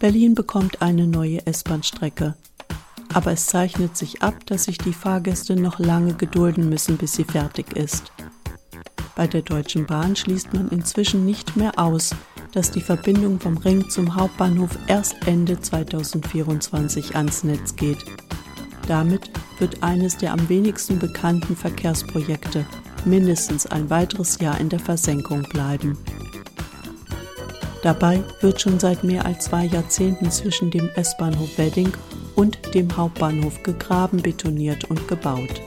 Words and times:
Berlin 0.00 0.34
bekommt 0.34 0.80
eine 0.80 1.06
neue 1.06 1.46
S-Bahn-Strecke. 1.46 2.34
Aber 3.12 3.32
es 3.32 3.44
zeichnet 3.44 3.98
sich 3.98 4.22
ab, 4.22 4.34
dass 4.46 4.64
sich 4.64 4.78
die 4.78 4.94
Fahrgäste 4.94 5.56
noch 5.56 5.78
lange 5.78 6.14
gedulden 6.14 6.70
müssen, 6.70 6.96
bis 6.96 7.12
sie 7.12 7.24
fertig 7.24 7.76
ist. 7.76 8.10
Bei 9.14 9.26
der 9.26 9.42
Deutschen 9.42 9.84
Bahn 9.84 10.16
schließt 10.16 10.54
man 10.54 10.70
inzwischen 10.70 11.26
nicht 11.26 11.54
mehr 11.54 11.78
aus, 11.78 12.14
dass 12.52 12.70
die 12.70 12.80
Verbindung 12.80 13.38
vom 13.40 13.58
Ring 13.58 13.90
zum 13.90 14.16
Hauptbahnhof 14.16 14.70
erst 14.86 15.16
Ende 15.26 15.60
2024 15.60 17.14
ans 17.14 17.44
Netz 17.44 17.76
geht. 17.76 18.02
Damit 18.88 19.30
wird 19.58 19.82
eines 19.82 20.16
der 20.16 20.32
am 20.32 20.48
wenigsten 20.48 20.98
bekannten 20.98 21.54
Verkehrsprojekte 21.54 22.64
mindestens 23.04 23.66
ein 23.66 23.90
weiteres 23.90 24.38
Jahr 24.38 24.58
in 24.58 24.70
der 24.70 24.80
Versenkung 24.80 25.42
bleiben. 25.42 25.98
Dabei 27.82 28.22
wird 28.40 28.60
schon 28.60 28.78
seit 28.78 29.04
mehr 29.04 29.24
als 29.24 29.46
zwei 29.46 29.64
Jahrzehnten 29.64 30.30
zwischen 30.30 30.70
dem 30.70 30.90
S-Bahnhof 30.96 31.56
Wedding 31.56 31.92
und 32.36 32.58
dem 32.74 32.94
Hauptbahnhof 32.96 33.62
gegraben, 33.62 34.20
betoniert 34.20 34.84
und 34.84 35.08
gebaut. 35.08 35.60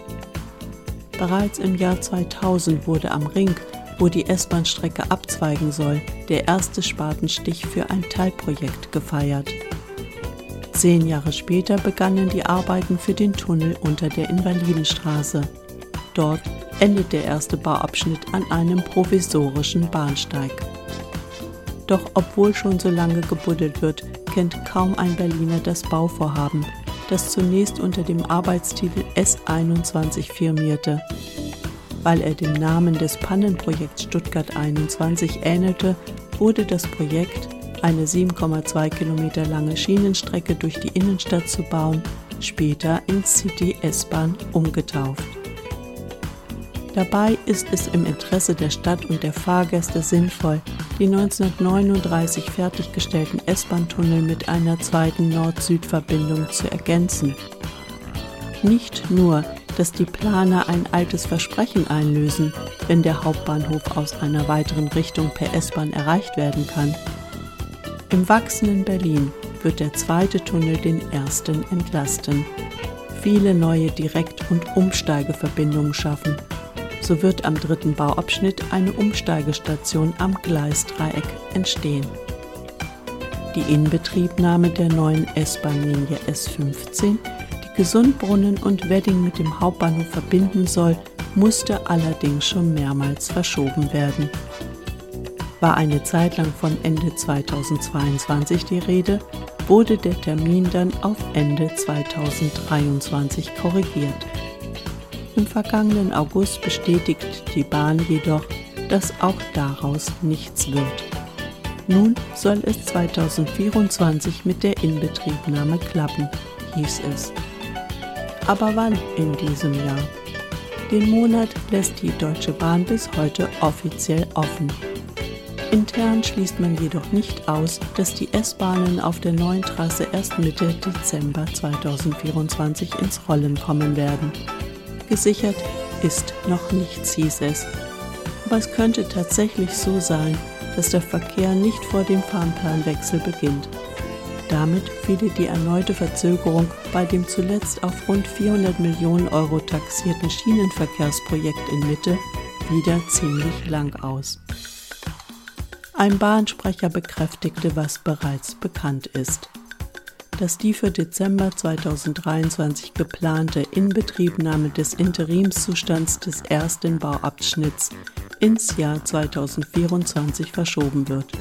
Bereits 1.18 1.60
im 1.60 1.76
Jahr 1.78 2.00
2000 2.00 2.88
wurde 2.88 3.12
am 3.12 3.26
Ring 3.28 3.56
wo 4.00 4.10
die 4.10 4.26
S-Bahn-Strecke 4.26 5.10
abzweigen 5.10 5.72
soll, 5.72 6.02
der 6.30 6.48
erste 6.48 6.82
Spatenstich 6.82 7.66
für 7.66 7.90
ein 7.90 8.04
Teilprojekt 8.04 8.92
gefeiert. 8.92 9.50
Zehn 10.74 11.08
Jahre 11.08 11.32
später 11.32 11.78
begannen 11.78 12.30
die 12.30 12.46
Arbeiten 12.46 12.98
für 12.98 13.14
den 13.14 13.34
Tunnel 13.34 13.76
unter 13.82 14.10
der 14.10 14.30
Invalidenstraße. 14.30 15.42
Dort 16.14 16.42
endet 16.80 17.14
der 17.14 17.24
erste 17.26 17.58
Bauabschnitt 17.58 18.20
an 18.34 18.44
einem 18.52 18.84
provisorischen 18.84 19.90
Bahnsteig. 19.90 20.52
Doch 21.88 22.12
obwohl 22.14 22.54
schon 22.54 22.80
so 22.80 22.90
lange 22.90 23.22
gebuddelt 23.22 23.82
wird, 23.82 24.04
kennt 24.34 24.66
kaum 24.66 24.98
ein 24.98 25.16
Berliner 25.16 25.60
das 25.60 25.82
Bauvorhaben, 25.84 26.66
das 27.10 27.32
zunächst 27.32 27.80
unter 27.80 28.04
dem 28.04 28.26
Arbeitstitel 28.26 29.04
S21 29.16 30.32
firmierte 30.32 31.02
weil 32.04 32.22
er 32.22 32.36
dem 32.36 32.54
Namen 32.54 32.94
des 32.94 33.18
Pannenprojekts 33.18 34.04
Stuttgart 34.04 34.56
21 34.56 35.40
ähnelte, 35.44 35.96
wurde 36.38 36.66
das 36.66 36.86
Projekt, 36.86 37.48
eine 37.82 38.06
7,2 38.06 38.90
Kilometer 38.90 39.46
lange 39.46 39.76
Schienenstrecke 39.76 40.56
durch 40.56 40.80
die 40.80 40.90
Innenstadt 40.90 41.50
zu 41.50 41.64
bauen, 41.64 42.02
später 42.40 43.02
in 43.08 43.24
City 43.24 43.76
S-Bahn 43.82 44.38
umgetauft. 44.52 45.43
Dabei 46.94 47.38
ist 47.46 47.68
es 47.72 47.88
im 47.88 48.06
Interesse 48.06 48.54
der 48.54 48.70
Stadt 48.70 49.06
und 49.06 49.24
der 49.24 49.34
Fahrgäste 49.34 50.02
sinnvoll, 50.02 50.62
die 51.00 51.08
1939 51.08 52.50
fertiggestellten 52.50 53.42
S-Bahn-Tunnel 53.48 54.22
mit 54.22 54.48
einer 54.48 54.80
zweiten 54.80 55.30
Nord-Süd-Verbindung 55.30 56.50
zu 56.52 56.72
ergänzen. 56.72 57.36
Nicht 58.62 59.10
nur 59.10 59.44
dass 59.78 59.92
die 59.92 60.06
Planer 60.06 60.70
ein 60.70 60.86
altes 60.92 61.26
Versprechen 61.26 61.88
einlösen, 61.88 62.54
wenn 62.88 63.02
der 63.02 63.24
Hauptbahnhof 63.24 63.98
aus 63.98 64.22
einer 64.22 64.48
weiteren 64.48 64.88
Richtung 64.90 65.30
per 65.30 65.54
S-Bahn 65.54 65.94
erreicht 65.94 66.38
werden 66.38 66.68
kann. 66.68 66.94
Im 68.10 68.28
wachsenden 68.30 68.84
Berlin 68.84 69.32
wird 69.64 69.80
der 69.80 69.94
zweite 69.94 70.44
Tunnel 70.44 70.78
den 70.78 71.02
ersten 71.12 71.64
entlasten, 71.72 72.46
viele 73.22 73.54
neue 73.54 73.90
Direkt- 73.92 74.50
und 74.52 74.64
Umsteigeverbindungen 74.76 75.94
schaffen. 75.94 76.36
So 77.04 77.22
wird 77.22 77.46
am 77.46 77.56
dritten 77.56 77.94
Bauabschnitt 77.94 78.64
eine 78.72 78.94
Umsteigestation 78.94 80.14
am 80.20 80.34
Gleisdreieck 80.42 81.28
entstehen. 81.54 82.06
Die 83.56 83.74
Inbetriebnahme 83.74 84.70
der 84.70 84.90
neuen 84.90 85.28
S-Bahn-Linie 85.36 86.18
S15 86.28 87.18
Gesundbrunnen 87.76 88.58
und 88.58 88.88
Wedding 88.90 89.24
mit 89.24 89.40
dem 89.40 89.60
Hauptbahnhof 89.60 90.08
verbinden 90.08 90.68
soll, 90.68 90.96
musste 91.36 91.88
allerdings 91.90 92.46
schon 92.46 92.74
mehrmals 92.74 93.32
verschoben 93.32 93.92
werden. 93.92 94.30
War 95.60 95.76
eine 95.76 96.04
Zeit 96.04 96.38
lang 96.38 96.54
von 96.54 96.78
Ende 96.84 97.16
2022 97.16 98.66
die 98.66 98.80
Rede, 98.80 99.20
wurde 99.68 99.98
der 99.98 100.20
Termin 100.22 100.70
dann 100.72 100.94
auf 101.02 101.18
Ende 101.34 101.74
2023 101.74 103.56
korrigiert. 103.56 104.28
Im 105.36 105.48
vergangenen 105.48 106.14
August 106.14 106.62
bestätigt 106.62 107.44
die 107.56 107.64
Bahn 107.64 108.00
jedoch, 108.08 108.46
dass 108.90 109.14
auch 109.22 109.36
daraus 109.54 110.12
nichts 110.22 110.72
wird. 110.72 111.04
Nun 111.88 112.16
soll 112.36 112.60
es 112.64 112.86
2024 112.86 114.46
mit 114.46 114.64
der 114.64 114.82
Inbetriebnahme 114.84 115.78
klappen, 115.80 116.30
hieß 116.76 117.02
es. 117.14 117.34
Aber 118.48 118.76
wann 118.76 118.98
in 119.18 119.36
diesem 119.38 119.74
Jahr? 119.74 120.00
Den 120.92 121.10
Monat 121.10 121.50
lässt 121.72 122.02
die 122.02 122.16
Deutsche 122.20 122.52
Bahn 122.52 122.86
bis 122.86 123.10
heute 123.18 123.50
offiziell 123.62 124.28
offen. 124.36 124.72
Intern 125.72 126.24
schließt 126.24 126.60
man 126.60 126.78
jedoch 126.78 127.12
nicht 127.12 127.48
aus, 127.50 127.80
dass 127.96 128.14
die 128.14 128.32
S-Bahnen 128.32 129.00
auf 129.00 129.20
der 129.20 129.34
neuen 129.34 129.64
Trasse 129.64 130.08
erst 130.12 130.38
Mitte 130.38 130.72
Dezember 130.86 131.48
2024 131.52 132.94
ins 133.02 133.20
Rollen 133.28 133.60
kommen 133.60 133.96
werden. 133.96 134.32
Gesichert 135.10 135.56
ist 136.02 136.34
noch 136.48 136.72
nichts, 136.72 137.14
hieß 137.14 137.42
es. 137.42 137.66
Aber 138.46 138.58
es 138.58 138.72
könnte 138.72 139.08
tatsächlich 139.08 139.72
so 139.72 140.00
sein, 140.00 140.38
dass 140.76 140.90
der 140.90 141.02
Verkehr 141.02 141.54
nicht 141.54 141.84
vor 141.86 142.04
dem 142.04 142.22
Fahrplanwechsel 142.22 143.20
beginnt. 143.20 143.70
Damit 144.50 144.88
fiele 145.06 145.30
die 145.38 145.48
erneute 145.48 145.94
Verzögerung 145.94 146.70
bei 146.92 147.06
dem 147.06 147.28
zuletzt 147.28 147.84
auf 147.84 148.08
rund 148.08 148.28
400 148.28 148.80
Millionen 148.80 149.28
Euro 149.30 149.60
taxierten 149.60 150.30
Schienenverkehrsprojekt 150.30 151.70
in 151.72 151.88
Mitte 151.88 152.18
wieder 152.70 153.00
ziemlich 153.10 153.68
lang 153.68 153.96
aus. 153.96 154.40
Ein 155.94 156.18
Bahnsprecher 156.18 156.90
bekräftigte, 156.90 157.76
was 157.76 158.00
bereits 158.00 158.56
bekannt 158.56 159.08
ist. 159.08 159.50
Dass 160.44 160.58
die 160.58 160.74
für 160.74 160.92
Dezember 160.92 161.52
2023 161.56 162.94
geplante 162.94 163.62
Inbetriebnahme 163.72 164.72
des 164.72 164.94
Interimszustands 164.94 166.20
des 166.20 166.42
ersten 166.42 167.00
Bauabschnitts 167.00 167.92
ins 168.42 168.76
Jahr 168.76 169.06
2024 169.06 170.52
verschoben 170.52 171.08
wird. 171.08 171.32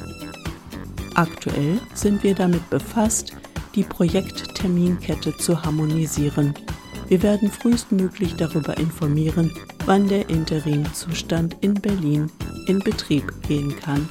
Aktuell 1.15 1.81
sind 1.93 2.23
wir 2.23 2.33
damit 2.33 2.69
befasst, 2.69 3.33
die 3.75 3.83
Projektterminkette 3.83 5.35
zu 5.35 5.61
harmonisieren. 5.61 6.53
Wir 7.09 7.21
werden 7.23 7.51
frühestmöglich 7.51 8.37
darüber 8.37 8.77
informieren, 8.77 9.51
wann 9.85 10.07
der 10.07 10.29
Interimzustand 10.29 11.57
in 11.59 11.73
Berlin 11.73 12.31
in 12.67 12.79
Betrieb 12.79 13.33
gehen 13.49 13.75
kann. 13.81 14.07